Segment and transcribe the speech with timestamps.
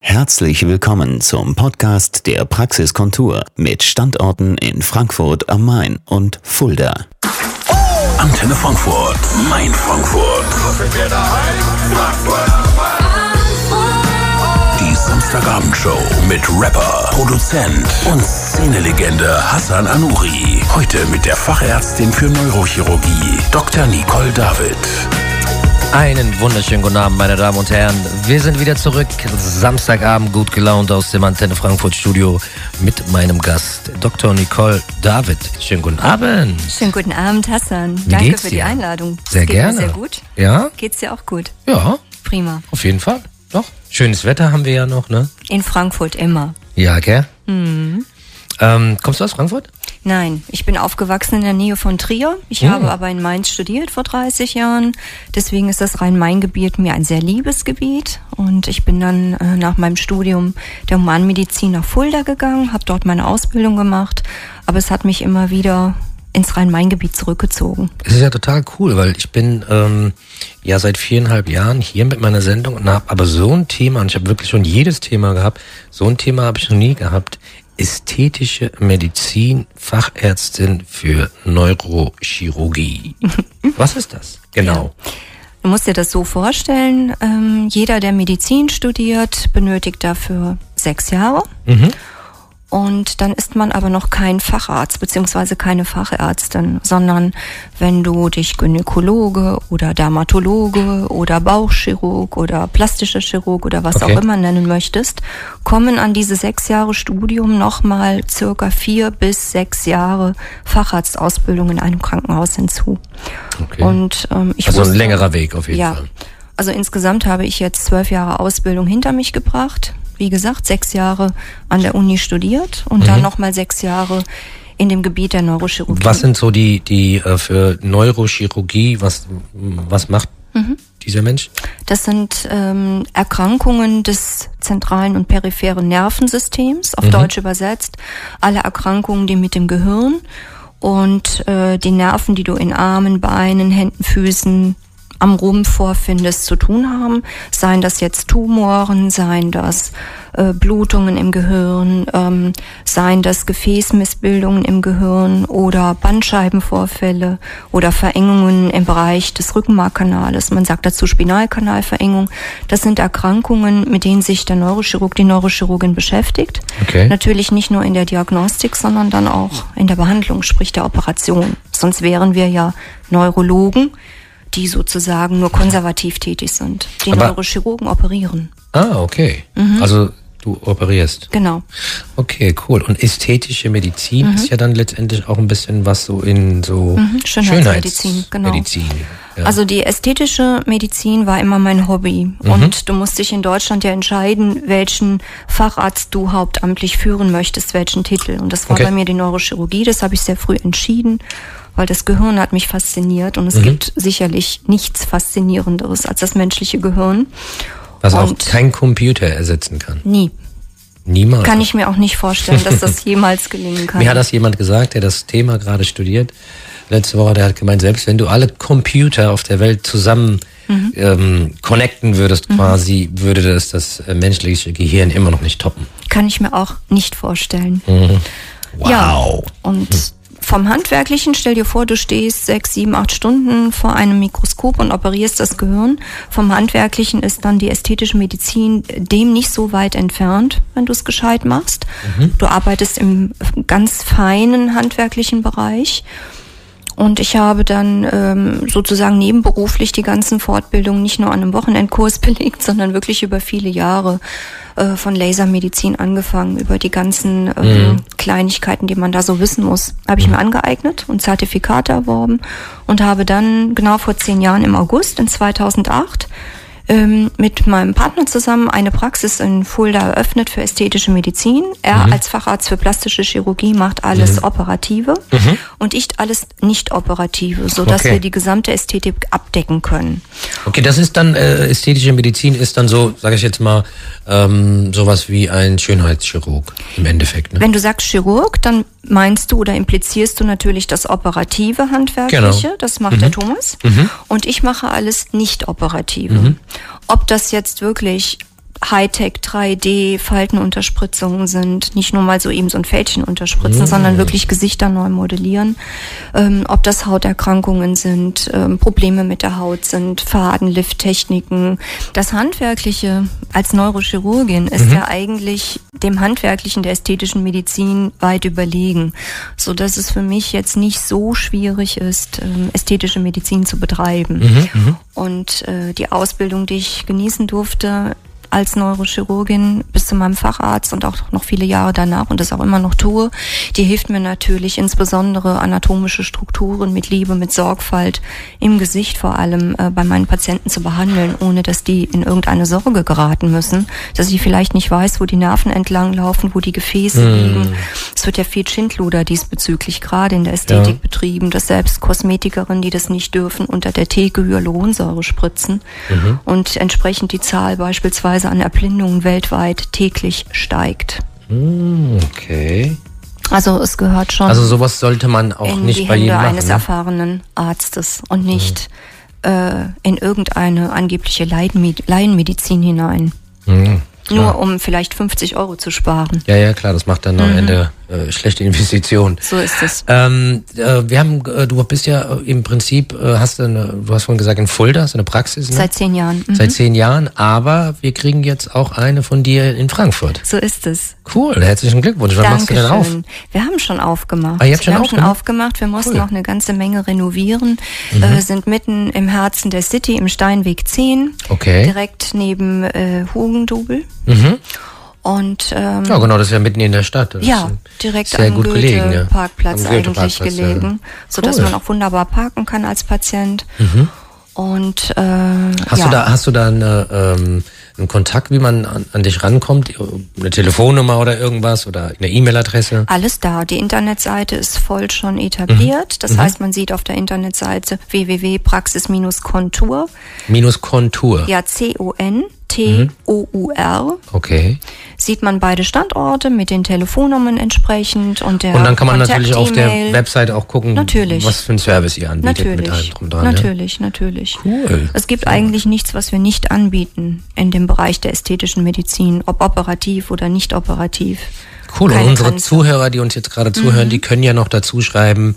[0.00, 6.94] Herzlich willkommen zum Podcast der Praxiskontur mit Standorten in Frankfurt am Main und Fulda.
[8.16, 9.18] Antenne Frankfurt,
[9.50, 10.44] mein Frankfurt.
[14.80, 20.62] Die Samstagabendshow mit Rapper, Produzent und Szenelegende Hassan Anuri.
[20.74, 23.86] Heute mit der Fachärztin für Neurochirurgie, Dr.
[23.88, 24.76] Nicole David.
[25.92, 27.94] Einen wunderschönen guten Abend, meine Damen und Herren.
[28.26, 29.06] Wir sind wieder zurück.
[29.36, 32.38] Samstagabend gut gelaunt aus dem Antenne Frankfurt Studio
[32.80, 34.34] mit meinem Gast, Dr.
[34.34, 35.38] Nicole David.
[35.60, 36.60] Schönen guten Abend.
[36.70, 37.98] Schönen guten Abend, Hassan.
[38.06, 38.66] Wie Danke für die dir?
[38.66, 39.18] Einladung.
[39.28, 39.78] Sehr geht gerne.
[39.78, 40.20] Sehr gut.
[40.36, 40.70] Ja?
[40.76, 41.50] Geht's dir auch gut?
[41.66, 42.62] Ja, Prima.
[42.70, 43.20] auf jeden Fall.
[43.50, 43.64] Doch.
[43.90, 45.28] Schönes Wetter haben wir ja noch, ne?
[45.48, 46.54] In Frankfurt immer.
[46.76, 47.26] Ja, gell?
[47.46, 48.04] Mhm.
[48.60, 49.68] Ähm, kommst du aus Frankfurt?
[50.04, 52.36] Nein, ich bin aufgewachsen in der Nähe von Trier.
[52.48, 52.70] Ich Hm.
[52.70, 54.92] habe aber in Mainz studiert vor 30 Jahren.
[55.34, 58.20] Deswegen ist das Rhein-Main-Gebiet mir ein sehr liebes Gebiet.
[58.36, 60.54] Und ich bin dann äh, nach meinem Studium
[60.88, 64.22] der Humanmedizin nach Fulda gegangen, habe dort meine Ausbildung gemacht.
[64.66, 65.94] Aber es hat mich immer wieder
[66.32, 67.90] ins Rhein-Main-Gebiet zurückgezogen.
[68.04, 70.12] Es ist ja total cool, weil ich bin ähm,
[70.62, 74.08] ja seit viereinhalb Jahren hier mit meiner Sendung und habe aber so ein Thema, und
[74.10, 77.38] ich habe wirklich schon jedes Thema gehabt, so ein Thema habe ich noch nie gehabt.
[77.78, 83.14] Ästhetische Medizin, Fachärztin für Neurochirurgie.
[83.76, 84.40] Was ist das?
[84.52, 84.94] Genau.
[85.62, 91.44] Du musst dir das so vorstellen, ähm, jeder, der Medizin studiert, benötigt dafür sechs Jahre.
[92.70, 97.32] Und dann ist man aber noch kein Facharzt beziehungsweise keine Fachärztin, sondern
[97.78, 104.14] wenn du dich Gynäkologe oder Dermatologe oder Bauchchirurg oder plastischer Chirurg oder was Okay.
[104.16, 105.22] auch immer nennen möchtest,
[105.64, 112.02] kommen an diese sechs Jahre Studium nochmal circa vier bis sechs Jahre Facharztausbildung in einem
[112.02, 112.98] Krankenhaus hinzu.
[113.62, 113.82] Okay.
[113.82, 115.94] Und ähm, ich also ein wusste- längerer Weg auf jeden ja.
[115.94, 116.08] Fall.
[116.56, 119.94] Also insgesamt habe ich jetzt zwölf Jahre Ausbildung hinter mich gebracht.
[120.18, 121.32] Wie gesagt, sechs Jahre
[121.68, 123.04] an der Uni studiert und Mhm.
[123.06, 124.22] dann nochmal sechs Jahre
[124.76, 126.04] in dem Gebiet der Neurochirurgie.
[126.04, 130.76] Was sind so die, die äh, für Neurochirurgie, was, was macht Mhm.
[131.02, 131.50] dieser Mensch?
[131.86, 137.04] Das sind ähm, Erkrankungen des zentralen und peripheren Nervensystems, Mhm.
[137.04, 137.96] auf Deutsch übersetzt.
[138.40, 140.20] Alle Erkrankungen, die mit dem Gehirn
[140.80, 144.76] und äh, die Nerven, die du in Armen, Beinen, Händen, Füßen,
[145.18, 147.22] am Rumpf vorfindest, zu tun haben.
[147.50, 149.92] Seien das jetzt Tumoren, seien das
[150.34, 152.52] äh, Blutungen im Gehirn, ähm,
[152.84, 157.38] seien das Gefäßmissbildungen im Gehirn oder Bandscheibenvorfälle
[157.72, 160.50] oder Verengungen im Bereich des Rückenmarkkanales.
[160.50, 162.30] Man sagt dazu Spinalkanalverengung.
[162.68, 166.60] Das sind Erkrankungen, mit denen sich der Neurochirurg, die Neurochirurgin beschäftigt.
[166.82, 167.08] Okay.
[167.08, 171.56] Natürlich nicht nur in der Diagnostik, sondern dann auch in der Behandlung, sprich der Operation.
[171.72, 172.74] Sonst wären wir ja
[173.10, 173.90] Neurologen,
[174.54, 176.88] die sozusagen nur konservativ tätig sind.
[177.04, 178.50] Die Aber- Neurochirurgen operieren.
[178.72, 179.44] Ah, okay.
[179.54, 179.82] Mhm.
[179.82, 180.10] Also
[180.42, 181.30] du operierst.
[181.32, 181.62] Genau.
[182.16, 182.82] Okay, cool.
[182.82, 187.20] Und ästhetische Medizin ist ja dann letztendlich auch ein bisschen was so in so Mhm,
[187.24, 188.50] Schönheitsmedizin, genau.
[188.52, 188.84] Medizin,
[189.36, 189.44] ja.
[189.44, 192.26] Also die ästhetische Medizin war immer mein Hobby.
[192.40, 192.50] Mhm.
[192.52, 198.04] Und du musst dich in Deutschland ja entscheiden, welchen Facharzt du hauptamtlich führen möchtest, welchen
[198.04, 198.38] Titel.
[198.40, 198.84] Und das war Okay.
[198.84, 201.18] bei mir die Neurochirurgie, das habe ich sehr früh entschieden,
[201.78, 203.38] weil das Gehirn hat mich fasziniert.
[203.38, 203.48] Und Mhm.
[203.50, 207.26] es gibt sicherlich nichts Faszinierenderes als das menschliche Gehirn.
[208.00, 210.00] was auch und- kein Computer ersetzen kann.
[210.04, 210.30] Nie.
[211.04, 211.42] Niemals.
[211.44, 214.00] Kann ich mir auch nicht vorstellen, dass das jemals gelingen kann.
[214.02, 216.32] Mir hat das jemand gesagt, der das Thema gerade studiert.
[216.90, 220.38] Letzte Woche, der hat gemeint, selbst wenn du alle Computer auf der Welt zusammen
[220.68, 220.92] Mhm.
[220.96, 225.86] ähm, connecten würdest, quasi, würde das das äh, menschliche Gehirn immer noch nicht toppen.
[226.10, 227.80] Kann ich mir auch nicht vorstellen.
[228.76, 228.88] Wow.
[228.90, 229.24] Ja,
[229.62, 229.88] und
[230.48, 234.92] vom Handwerklichen, stell dir vor, du stehst sechs, sieben, acht Stunden vor einem Mikroskop und
[234.92, 235.98] operierst das Gehirn.
[236.30, 241.04] Vom Handwerklichen ist dann die ästhetische Medizin dem nicht so weit entfernt, wenn du es
[241.04, 241.86] gescheit machst.
[242.38, 243.32] Du arbeitest im
[243.66, 246.02] ganz feinen handwerklichen Bereich.
[246.98, 252.18] Und ich habe dann ähm, sozusagen nebenberuflich die ganzen Fortbildungen nicht nur an einem Wochenendkurs
[252.18, 254.18] belegt, sondern wirklich über viele Jahre
[254.74, 259.94] äh, von Lasermedizin angefangen, über die ganzen ähm, Kleinigkeiten, die man da so wissen muss,
[260.08, 262.40] habe ich mir angeeignet und Zertifikate erworben
[262.88, 266.26] und habe dann genau vor zehn Jahren im August in 2008
[266.88, 271.64] ähm, mit meinem Partner zusammen eine Praxis in Fulda eröffnet für ästhetische Medizin.
[271.82, 272.12] Er Mhm.
[272.14, 275.14] als Facharzt für plastische Chirurgie macht alles Operative
[275.78, 278.12] und ich alles nicht Operative, so dass Okay.
[278.12, 280.22] wir die gesamte Ästhetik abdecken können.
[280.64, 283.84] Okay, das ist dann, äh, ästhetische Medizin ist dann so, sage ich jetzt mal,
[284.26, 287.52] ähm, sowas wie ein Schönheitschirurg im Endeffekt.
[287.52, 287.60] Ne?
[287.60, 292.62] Wenn du sagst Chirurg, dann meinst du oder implizierst du natürlich das operative Handwerkliche.
[292.68, 292.76] Genau.
[292.78, 293.78] Das macht der Thomas.
[294.28, 296.34] Und ich mache alles nicht operative.
[296.34, 296.56] Mhm.
[297.06, 298.38] Ob das jetzt wirklich
[298.84, 303.86] Hightech 3D Faltenunterspritzungen sind, nicht nur mal so eben so ein Fältchen unterspritzen, mm.
[303.86, 305.76] sondern wirklich Gesichter neu modellieren.
[306.34, 311.78] Ähm, ob das Hauterkrankungen sind, ähm, Probleme mit der Haut sind, Faden, Lifttechniken.
[312.12, 314.92] Das Handwerkliche als Neurochirurgin ist mhm.
[314.92, 319.12] ja eigentlich dem Handwerklichen der ästhetischen Medizin weit überlegen,
[319.56, 324.38] so dass es für mich jetzt nicht so schwierig ist, ähm, ästhetische Medizin zu betreiben.
[324.38, 324.96] Mhm, mhm.
[325.14, 328.16] Und äh, die Ausbildung, die ich genießen durfte,
[328.50, 332.60] als Neurochirurgin bis zu meinem Facharzt und auch noch viele Jahre danach und das auch
[332.60, 333.30] immer noch tue,
[333.76, 338.20] die hilft mir natürlich insbesondere anatomische Strukturen mit Liebe, mit Sorgfalt
[338.60, 342.66] im Gesicht vor allem äh, bei meinen Patienten zu behandeln, ohne dass die in irgendeine
[342.66, 343.86] Sorge geraten müssen,
[344.16, 347.34] dass ich vielleicht nicht weiß, wo die Nerven entlang laufen, wo die Gefäße mm.
[347.34, 347.74] liegen.
[348.14, 351.00] Es wird ja viel Schindluder diesbezüglich gerade in der Ästhetik ja.
[351.02, 356.40] betrieben, dass selbst Kosmetikerinnen, die das nicht dürfen, unter der Theke Hyaluronsäure spritzen mhm.
[356.44, 361.20] und entsprechend die Zahl beispielsweise Anzahlweise an Erblindungen weltweit täglich steigt.
[361.48, 362.96] Hm, okay.
[363.50, 364.46] Also es gehört schon.
[364.46, 366.72] Also sowas sollte man auch in nicht die bei Hände jedem machen, eines ne?
[366.72, 368.90] erfahrenen Arztes und nicht
[369.44, 369.50] mhm.
[369.50, 373.32] äh, in irgendeine angebliche Laienmedizin hinein.
[373.66, 374.02] Mhm.
[374.30, 376.42] Nur um vielleicht 50 Euro zu sparen.
[376.46, 377.58] Ja, ja, klar, das macht dann am mhm.
[377.58, 379.36] Ende äh, schlechte Investition.
[379.40, 380.04] So ist es.
[380.08, 384.14] Ähm, äh, wir haben, äh, du bist ja im Prinzip, äh, hast du, eine, du
[384.14, 385.68] hast vorhin gesagt, in Fulda, ist eine Praxis.
[385.68, 385.76] Ne?
[385.76, 386.44] Seit zehn Jahren.
[386.46, 386.54] Mhm.
[386.54, 390.40] Seit zehn Jahren, aber wir kriegen jetzt auch eine von dir in Frankfurt.
[390.44, 391.16] So ist es.
[391.34, 392.34] Cool, herzlichen Glückwunsch.
[392.36, 393.06] Wann machst du denn auf?
[393.52, 394.62] Wir haben schon aufgemacht.
[394.62, 395.22] Ah, ihr habt schon wir aufgemacht?
[395.22, 395.80] haben schon aufgemacht.
[395.80, 396.18] Wir mussten cool.
[396.18, 397.78] noch eine ganze Menge renovieren.
[398.12, 398.22] Mhm.
[398.22, 401.34] Äh, sind mitten im Herzen der City, im Steinweg 10.
[401.50, 401.84] Okay.
[401.84, 404.04] Direkt neben äh, Hugendubel.
[404.24, 404.56] Mhm.
[405.22, 407.34] Und, ähm, ja, genau, das ist ja mitten in der Stadt.
[407.34, 407.70] Das ja,
[408.02, 409.24] direkt sehr am gut gelegen, ja.
[409.24, 411.08] Parkplatz Am eigentlich Goethe-Parkplatz, gelegen, ja.
[411.28, 411.64] so dass Cool.
[411.64, 413.66] man auch wunderbar parken kann als Patient.
[413.78, 414.08] Mhm.
[414.54, 415.20] Und äh,
[415.88, 416.04] Hast ja.
[416.06, 417.62] du da, hast du da eine, ähm,
[417.96, 419.92] einen Kontakt, wie man an, an dich rankommt?
[420.38, 423.04] Eine Telefonnummer oder irgendwas oder eine E-Mail-Adresse?
[423.06, 423.64] alles da.
[423.64, 426.24] Die Internetseite ist voll schon etabliert.
[426.24, 430.08] Das heißt, man sieht auf der Internetseite www.praxis-kontur.
[430.48, 431.44] Minus Kontur.
[431.46, 431.64] Ja,
[432.68, 434.18] C-O-N-T-O-U-R.
[434.32, 434.78] Okay.
[435.16, 439.54] Sieht man beide Standorte mit den Telefonnummern entsprechend und der Und dann kann man natürlich
[439.54, 439.88] auf der.
[440.12, 441.44] Webseite auch gucken, Natürlich.
[441.44, 443.44] was für einen Service ihr anbietet mit allem Natürlich, drum dran.
[443.44, 443.52] Ja?
[443.52, 444.58] natürlich, natürlich.
[444.64, 445.10] Cool.
[445.12, 449.60] Es gibt eigentlich nichts, was wir nicht anbieten in dem Bereich der ästhetischen Medizin, ob
[449.60, 451.40] operativ oder nicht operativ.
[451.98, 452.10] Cool.
[452.10, 452.68] Und Keine unsere Grenze.
[452.68, 455.56] Zuhörer, die uns jetzt gerade zuhören, die können ja noch dazu schreiben,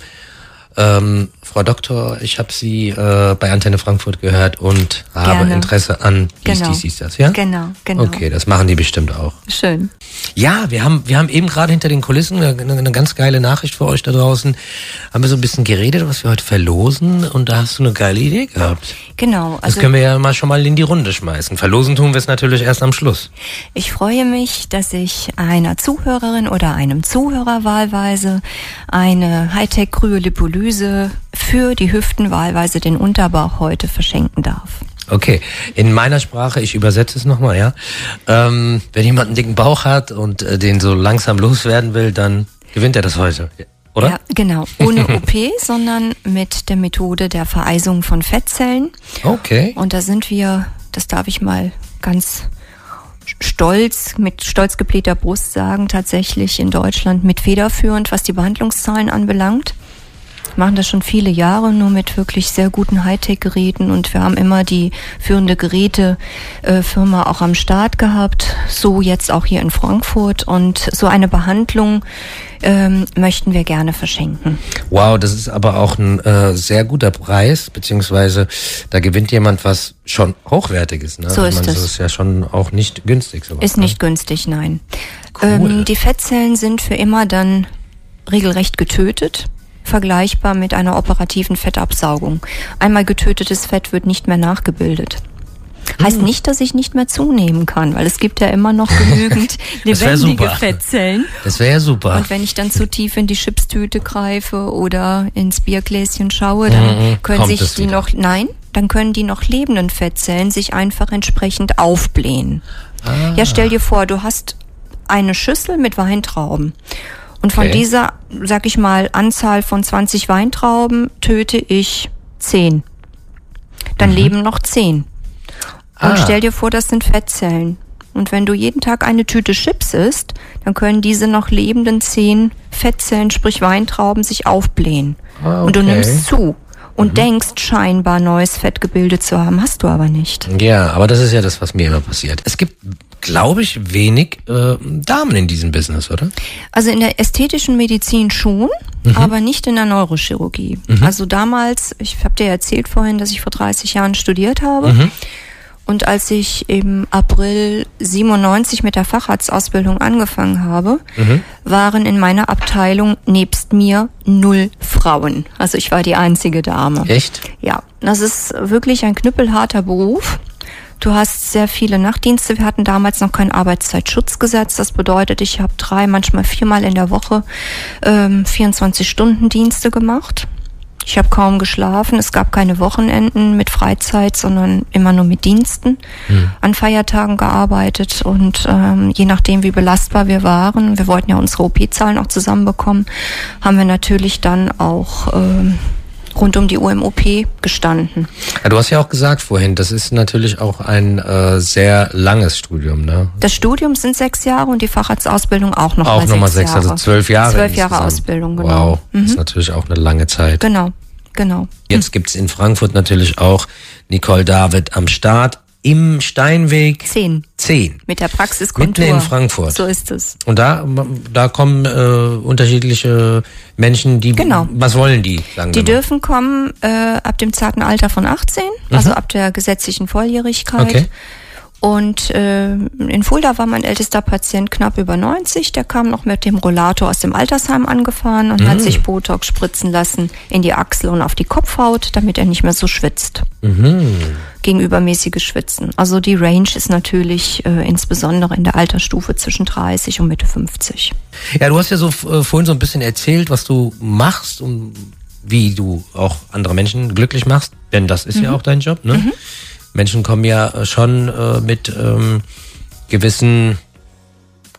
[0.77, 5.53] ähm, Frau Doktor, ich habe Sie äh, bei Antenne Frankfurt gehört und habe Gerne.
[5.55, 6.71] Interesse an dies, Genau.
[6.71, 7.31] dies, dies, das, ja?
[7.31, 8.03] Genau, genau.
[8.03, 9.33] Okay, das machen die bestimmt auch.
[9.47, 9.89] Schön.
[10.35, 13.75] Ja, wir haben, wir haben eben gerade hinter den Kulissen eine, eine ganz geile Nachricht
[13.75, 14.55] für euch da draußen.
[15.13, 17.93] Haben wir so ein bisschen geredet, was wir heute verlosen und da hast du eine
[17.93, 18.95] geile Idee gehabt.
[19.17, 19.55] Genau.
[19.55, 21.57] Das Also können wir ja mal schon mal in die Runde schmeißen.
[21.57, 23.31] Verlosen tun wir es natürlich erst am Schluss.
[23.73, 28.41] ich freue mich, dass ich einer Zuhörerin oder einem Zuhörer wahlweise
[28.87, 34.69] eine Hightech-Kryolipolyse für die Hüften wahlweise den Unterbauch heute verschenken darf.
[35.11, 35.41] Okay,
[35.75, 37.73] in meiner Sprache, ich übersetze es nochmal, ja.
[38.27, 42.47] Ähm, wenn jemand einen dicken Bauch hat und äh, den so langsam loswerden will, dann
[42.73, 43.49] gewinnt er das heute,
[43.93, 44.09] oder?
[44.09, 44.63] Ja, genau.
[44.79, 48.91] Ohne OP, sondern mit der Methode der Vereisung von Fettzellen.
[49.23, 49.73] Okay.
[49.75, 52.43] Und da sind wir, das darf ich mal ganz
[53.41, 59.75] stolz, mit stolz geblähter Brust sagen, tatsächlich in Deutschland mit federführend, was die Behandlungszahlen anbelangt.
[60.55, 64.35] Wir machen das schon viele Jahre, nur mit wirklich sehr guten Hightech-Geräten und wir haben
[64.35, 70.89] immer die führende Gerätefirma auch am Start gehabt, so jetzt auch hier in Frankfurt und
[70.91, 72.03] so eine Behandlung
[72.63, 74.57] ähm, möchten wir gerne verschenken.
[74.89, 78.47] Wow, das ist aber auch ein äh, sehr guter Preis, beziehungsweise
[78.89, 81.19] da gewinnt jemand was schon hochwertiges.
[81.19, 81.29] Ne?
[81.29, 81.67] So Ich ist meine.
[81.67, 83.45] Das ist ja schon auch nicht günstig.
[83.45, 83.83] Sowas, Ist ne?
[83.83, 84.79] nicht günstig, nein.
[85.41, 85.49] Cool.
[85.49, 87.67] Ähm, die Fettzellen sind für immer dann
[88.29, 89.45] regelrecht getötet,
[89.83, 92.39] vergleichbar mit einer operativen Fettabsaugung.
[92.79, 95.17] Einmal getötetes Fett wird nicht mehr nachgebildet.
[96.01, 96.23] Heißt Hm.
[96.25, 100.17] nicht, dass ich nicht mehr zunehmen kann, weil es gibt ja immer noch genügend lebendige
[100.17, 100.49] super.
[100.51, 101.25] Fettzellen.
[101.43, 102.15] Das wäre ja super.
[102.17, 106.83] Und wenn ich dann zu tief in die Chipstüte greife oder ins Biergläschen schaue, dann
[107.11, 107.91] Mhm, können kommt sich die wieder.
[107.91, 112.61] noch, nein, dann können die noch lebenden Fettzellen sich einfach entsprechend aufblähen.
[113.03, 113.33] Ah.
[113.35, 114.55] Ja, stell dir vor, du hast
[115.07, 116.73] eine Schüssel mit Weintrauben.
[117.41, 117.71] Und von Okay.
[117.77, 122.83] dieser, sag ich mal, Anzahl von 20 Weintrauben töte ich 10.
[123.97, 124.95] Dann leben noch 10.
[124.97, 125.07] Und Mhm.
[125.99, 126.17] Ah.
[126.17, 127.77] stell dir vor, das sind Fettzellen.
[128.13, 130.33] Und wenn du jeden Tag eine Tüte Chips isst,
[130.65, 135.15] dann können diese noch lebenden 10 Fettzellen, sprich Weintrauben, sich aufblähen.
[135.43, 135.89] Ah, Und du okay.
[135.89, 135.95] Mhm.
[135.95, 136.55] nimmst zu
[136.95, 140.49] und denkst scheinbar neues Fett gebildet zu haben, hast du aber nicht.
[140.59, 142.41] Ja, aber das ist ja das, was mir immer passiert.
[142.45, 142.75] Es gibt
[143.21, 146.29] glaube ich, wenig äh, Damen in diesem Business, oder?
[146.71, 148.69] Also in der ästhetischen Medizin schon,
[149.03, 149.15] mhm.
[149.15, 150.79] aber nicht in der Neurochirurgie.
[150.87, 151.03] Mhm.
[151.03, 154.93] Also damals, ich habe dir erzählt vorhin, dass ich vor 30 Jahren studiert habe.
[155.91, 161.43] Und als ich im April 97 mit der Facharztausbildung angefangen habe, mhm.
[161.65, 165.45] waren in meiner Abteilung nebst mir null Frauen.
[165.57, 167.03] Also ich war die einzige Dame.
[167.09, 167.41] Echt?
[167.59, 170.39] Ja, das ist wirklich ein knüppelharter Beruf.
[171.01, 172.57] Du hast sehr viele Nachtdienste.
[172.57, 174.77] Wir hatten damals noch kein Arbeitszeitschutzgesetz.
[174.77, 177.43] Das bedeutet, ich habe drei, manchmal viermal in der Woche
[178.01, 180.47] ähm, 24-Stunden-Dienste gemacht.
[181.05, 182.19] Ich habe kaum geschlafen.
[182.19, 185.97] Es gab keine Wochenenden mit Freizeit, sondern immer nur mit Diensten.
[186.27, 186.51] Mhm.
[186.61, 191.63] An Feiertagen gearbeitet und ähm, je nachdem, wie belastbar wir waren, wir wollten ja unsere
[191.63, 193.05] OP-Zahlen auch zusammenbekommen,
[193.61, 195.79] haben wir natürlich dann auch ähm,
[196.35, 198.27] rund um die UMOP gestanden.
[198.63, 202.57] Ja, du hast ja auch gesagt vorhin, das ist natürlich auch ein äh, sehr langes
[202.57, 203.29] Studium, ne?
[203.39, 206.87] Das Studium sind sechs Jahre und die Facharztausbildung auch noch auch mal nochmal sechs, also
[206.87, 206.91] Jahre.
[206.91, 207.53] also zwölf Jahre.
[207.53, 208.91] Zwölf Jahre Ausbildung, genau.
[208.91, 209.25] Wow, mhm.
[209.25, 210.59] ist natürlich auch eine lange Zeit.
[210.59, 210.91] Genau,
[211.33, 211.67] genau.
[211.89, 212.11] Jetzt hm.
[212.11, 213.67] gibt's in Frankfurt natürlich auch
[214.09, 217.45] Nicole David am Start im Steinweg 10.
[217.57, 218.01] 10.
[218.05, 219.05] Mit der Praxiskontur.
[219.05, 219.73] Mitten in Frankfurt.
[219.73, 220.37] So ist es.
[220.45, 220.85] Und da,
[221.33, 223.43] da kommen äh, unterschiedliche
[223.77, 224.67] Menschen, die, genau.
[224.71, 225.41] was wollen die?
[225.55, 226.87] Sagen die dürfen kommen äh,
[227.23, 228.95] ab dem zarten Alter von 18, mhm.
[228.95, 230.81] also ab der gesetzlichen Volljährigkeit.
[230.81, 231.05] Okay.
[231.81, 235.71] Und äh, in Fulda war mein ältester Patient knapp über 90.
[235.71, 238.67] Der kam noch mit dem Rollator aus dem Altersheim angefahren und mhm.
[238.67, 242.61] hat sich Botox spritzen lassen in die Achsel und auf die Kopfhaut, damit er nicht
[242.61, 243.41] mehr so schwitzt.
[243.63, 244.15] Mhm.
[244.61, 245.89] Gegen übermäßiges Schwitzen.
[245.95, 251.13] Also die Range ist natürlich äh, insbesondere in der Altersstufe zwischen 30 und Mitte 50.
[251.59, 254.93] Ja, du hast ja so äh, vorhin so ein bisschen erzählt, was du machst und
[255.41, 258.43] wie du auch andere Menschen glücklich machst, denn das ist mhm.
[258.43, 259.33] ja auch dein Job, ne?
[259.93, 262.41] Menschen kommen ja schon äh, mit ähm,
[263.09, 263.77] gewissen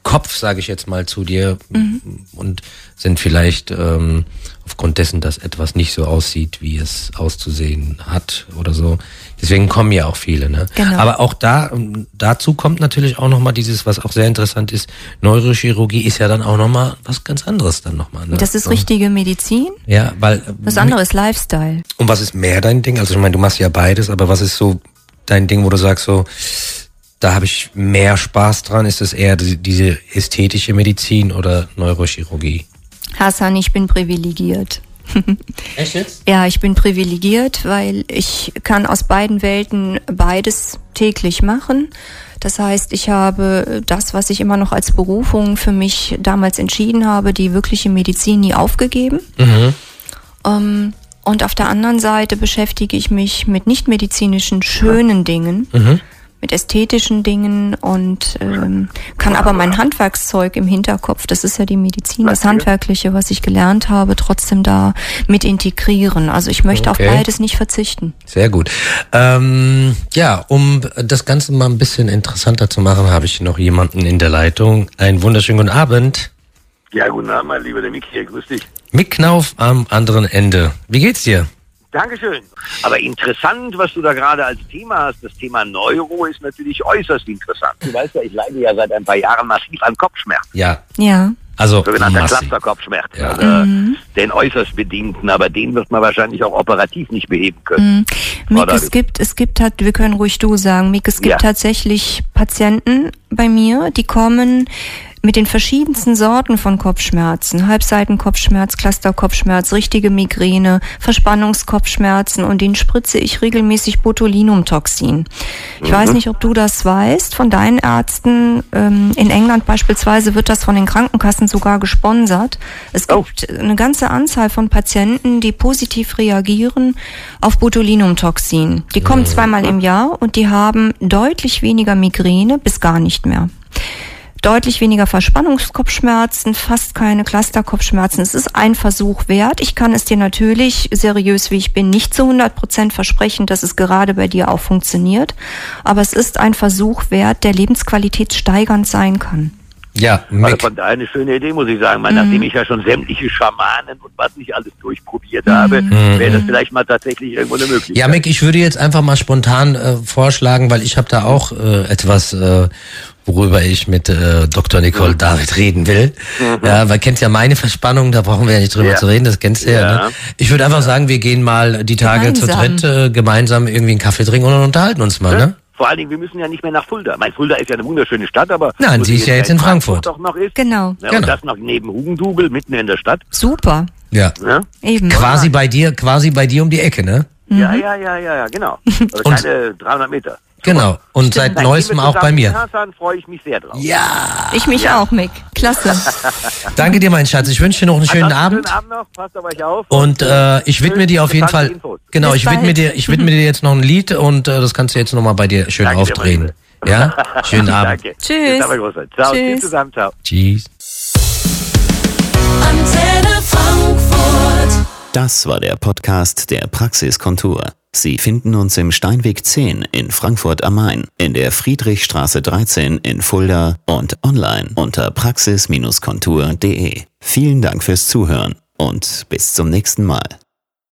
[0.02, 2.26] Kopf, sage ich jetzt mal, zu dir mhm.
[2.32, 2.62] und
[2.96, 4.24] sind vielleicht ähm,
[4.64, 8.98] aufgrund dessen, dass etwas nicht so aussieht, wie es auszusehen hat oder so.
[9.40, 10.50] Deswegen kommen ja auch viele.
[10.50, 10.66] Ne?
[10.74, 10.96] Genau.
[10.96, 14.88] Aber auch da ähm, dazu kommt natürlich auch nochmal dieses, was auch sehr interessant ist,
[15.20, 18.26] Neurochirurgie ist ja dann auch nochmal was ganz anderes dann nochmal.
[18.26, 18.36] Ne?
[18.36, 19.68] Das ist richtige Medizin.
[19.86, 21.82] Ja, weil das andere ist Lifestyle.
[21.96, 22.98] Und was ist mehr dein Ding?
[22.98, 24.80] Also ich meine, du machst ja beides, aber was ist so
[25.32, 26.24] dein Ding, wo du sagst so,
[27.18, 28.86] da habe ich mehr Spaß dran?
[28.86, 32.66] Ist es eher diese ästhetische Medizin oder Neurochirurgie?
[33.18, 34.80] Hassan, ich bin privilegiert.
[35.76, 36.22] Echt jetzt?
[36.28, 41.90] Ja, ich bin privilegiert, weil ich kann aus beiden Welten beides täglich machen.
[42.40, 47.06] Das heißt, ich habe das, was ich immer noch als Berufung für mich damals entschieden
[47.06, 49.20] habe, die wirkliche Medizin nie aufgegeben.
[49.38, 49.74] Mhm.
[50.44, 50.92] Ähm,
[51.24, 56.00] und auf der anderen Seite beschäftige ich mich mit nichtmedizinischen schönen Dingen, mhm.
[56.40, 58.88] mit ästhetischen Dingen und ähm,
[59.18, 63.40] kann aber mein Handwerkszeug im Hinterkopf, das ist ja die Medizin, das Handwerkliche, was ich
[63.40, 64.94] gelernt habe, trotzdem da
[65.28, 66.28] mit integrieren.
[66.28, 67.08] Also ich möchte okay.
[67.08, 68.14] auf beides nicht verzichten.
[68.26, 68.70] Sehr gut.
[69.12, 74.04] Ähm, ja, um das Ganze mal ein bisschen interessanter zu machen, habe ich noch jemanden
[74.04, 74.90] in der Leitung.
[74.98, 76.32] Einen wunderschönen guten Abend.
[76.92, 78.62] Ja, guten Abend, mein lieber der Mick hier, grüß dich.
[78.92, 80.72] Mick Knauf am anderen Ende.
[80.86, 81.46] Wie geht's dir?
[81.92, 82.42] Dankeschön.
[82.82, 85.22] Aber interessant, was du da gerade als Thema hast.
[85.22, 87.74] Das Thema Neuro ist natürlich äußerst interessant.
[87.80, 90.56] Du weißt ja, ich leide ja seit ein paar Jahren massiv an Kopfschmerzen.
[90.56, 90.82] Ja.
[90.96, 91.32] Ja.
[91.56, 93.30] Also sogenannter Clusterkopfschmerz, ja.
[93.30, 93.96] also, mhm.
[94.16, 98.06] den äußerst bedingten, aber den wird man wahrscheinlich auch operativ nicht beheben können.
[98.48, 98.56] Mhm.
[98.56, 101.36] Mick, es gibt, es gibt halt, wir können ruhig du sagen, Mick, es gibt ja.
[101.36, 104.68] tatsächlich Patienten bei mir, die kommen
[105.22, 113.40] mit den verschiedensten Sorten von Kopfschmerzen, Halbseitenkopfschmerz, Clusterkopfschmerz, richtige Migräne, Verspannungskopfschmerzen und den spritze ich
[113.40, 115.24] regelmäßig Botulinumtoxin.
[115.80, 115.94] Ich mhm.
[115.94, 118.64] weiß nicht, ob du das weißt von deinen Ärzten.
[118.72, 122.58] Ähm, in England beispielsweise wird das von den Krankenkassen sogar gesponsert.
[122.92, 123.22] Es oh.
[123.22, 126.96] gibt eine ganze Anzahl von Patienten, die positiv reagieren
[127.40, 128.82] auf Botulinumtoxin.
[128.96, 133.48] Die kommen zweimal im Jahr und die haben deutlich weniger Migräne bis gar nicht mehr
[134.42, 138.20] deutlich weniger Verspannungskopfschmerzen, fast keine Clusterkopfschmerzen.
[138.20, 139.60] Es ist ein Versuch wert.
[139.60, 143.62] Ich kann es dir natürlich, seriös wie ich bin, nicht zu 100 Prozent versprechen, dass
[143.62, 145.34] es gerade bei dir auch funktioniert.
[145.84, 149.52] Aber es ist ein Versuch wert, der lebensqualitätssteigernd sein kann.
[150.02, 150.60] Ja, Mick.
[150.60, 152.02] von daher eine schöne Idee, muss ich sagen.
[152.02, 152.18] Weil, mhm.
[152.18, 156.18] Nachdem ich ja schon sämtliche Schamanen und was nicht alles durchprobiert habe, mhm.
[156.18, 157.96] wäre das vielleicht mal tatsächlich irgendwo eine Möglichkeit.
[157.96, 161.52] Ja, Mick, ich würde jetzt einfach mal spontan äh, vorschlagen, weil ich habe da auch
[161.52, 162.68] äh, etwas, äh,
[163.26, 164.80] worüber ich mit äh, Dr.
[164.80, 165.18] Nicole mhm.
[165.18, 166.12] David reden will.
[166.40, 166.66] Mhm.
[166.66, 168.96] Ja, weil kennt ja meine Verspannung, da brauchen wir ja nicht drüber ja.
[168.96, 169.80] zu reden, das kennst du ja.
[169.80, 170.10] ja ne?
[170.36, 172.48] Ich würde einfach sagen, wir gehen mal die Tage gemeinsam.
[172.48, 175.54] zu dritt äh, gemeinsam irgendwie einen Kaffee trinken und unterhalten uns mal, ne?
[175.82, 177.16] Vor allen Dingen, wir müssen ja nicht mehr nach Fulda.
[177.18, 178.72] Mein Fulda ist ja eine wunderschöne Stadt, aber...
[178.78, 180.06] Nein, sie ist ja jetzt in Frankfurt.
[180.06, 180.54] Doch noch ist.
[180.54, 180.94] Genau.
[181.00, 181.16] Ja, Genau.
[181.16, 183.20] Und das noch neben Hugendubel, mitten in der Stadt.
[183.30, 183.86] Super.
[184.12, 184.32] Ja.
[184.46, 185.08] Ja, Eben.
[185.08, 187.26] Quasi bei dir, quasi bei dir um die Ecke, ne?
[187.48, 188.78] ja, ja, ja, ja, ja genau.
[188.86, 190.38] Also Und- keine 300 Meter.
[190.62, 190.98] Genau.
[191.12, 192.54] Und seit Nein, neuestem auch bei mir.
[192.54, 193.74] Hassan freue ich mich sehr drauf.
[193.76, 194.50] Ja.
[194.52, 195.30] Ich mich auch, Mick.
[195.54, 195.94] Klasse.
[196.76, 197.48] Danke dir, mein Schatz.
[197.48, 198.66] Ich wünsche dir noch einen schönen Abend.
[198.68, 199.86] Schönen Abend noch, passt auf euch auf.
[199.88, 201.68] Und äh, ich widme dir auf jeden Fall.
[201.72, 202.00] Infos.
[202.10, 202.76] Genau, Bis ich widme bald.
[202.76, 205.34] dir, ich widme dir jetzt noch ein Lied und äh, das kannst du jetzt nochmal
[205.34, 206.52] bei dir schön Danke dir, aufdrehen.
[206.80, 207.14] mein Ja?
[207.44, 208.04] Schönen Abend.
[208.04, 208.16] Danke.
[208.18, 208.60] Tschüss.
[209.14, 209.32] Ciao.
[209.32, 209.70] Tschüss.
[210.22, 210.70] Tschüss
[215.12, 217.74] Das war der Podcast der Praxiskontur.
[217.94, 223.20] Sie finden uns im Steinweg 10 in Frankfurt am Main, in der Friedrichstraße 13 in
[223.20, 227.02] Fulda und online unter praxis-kontur.de.
[227.20, 230.24] Vielen Dank fürs Zuhören und bis zum nächsten Mal.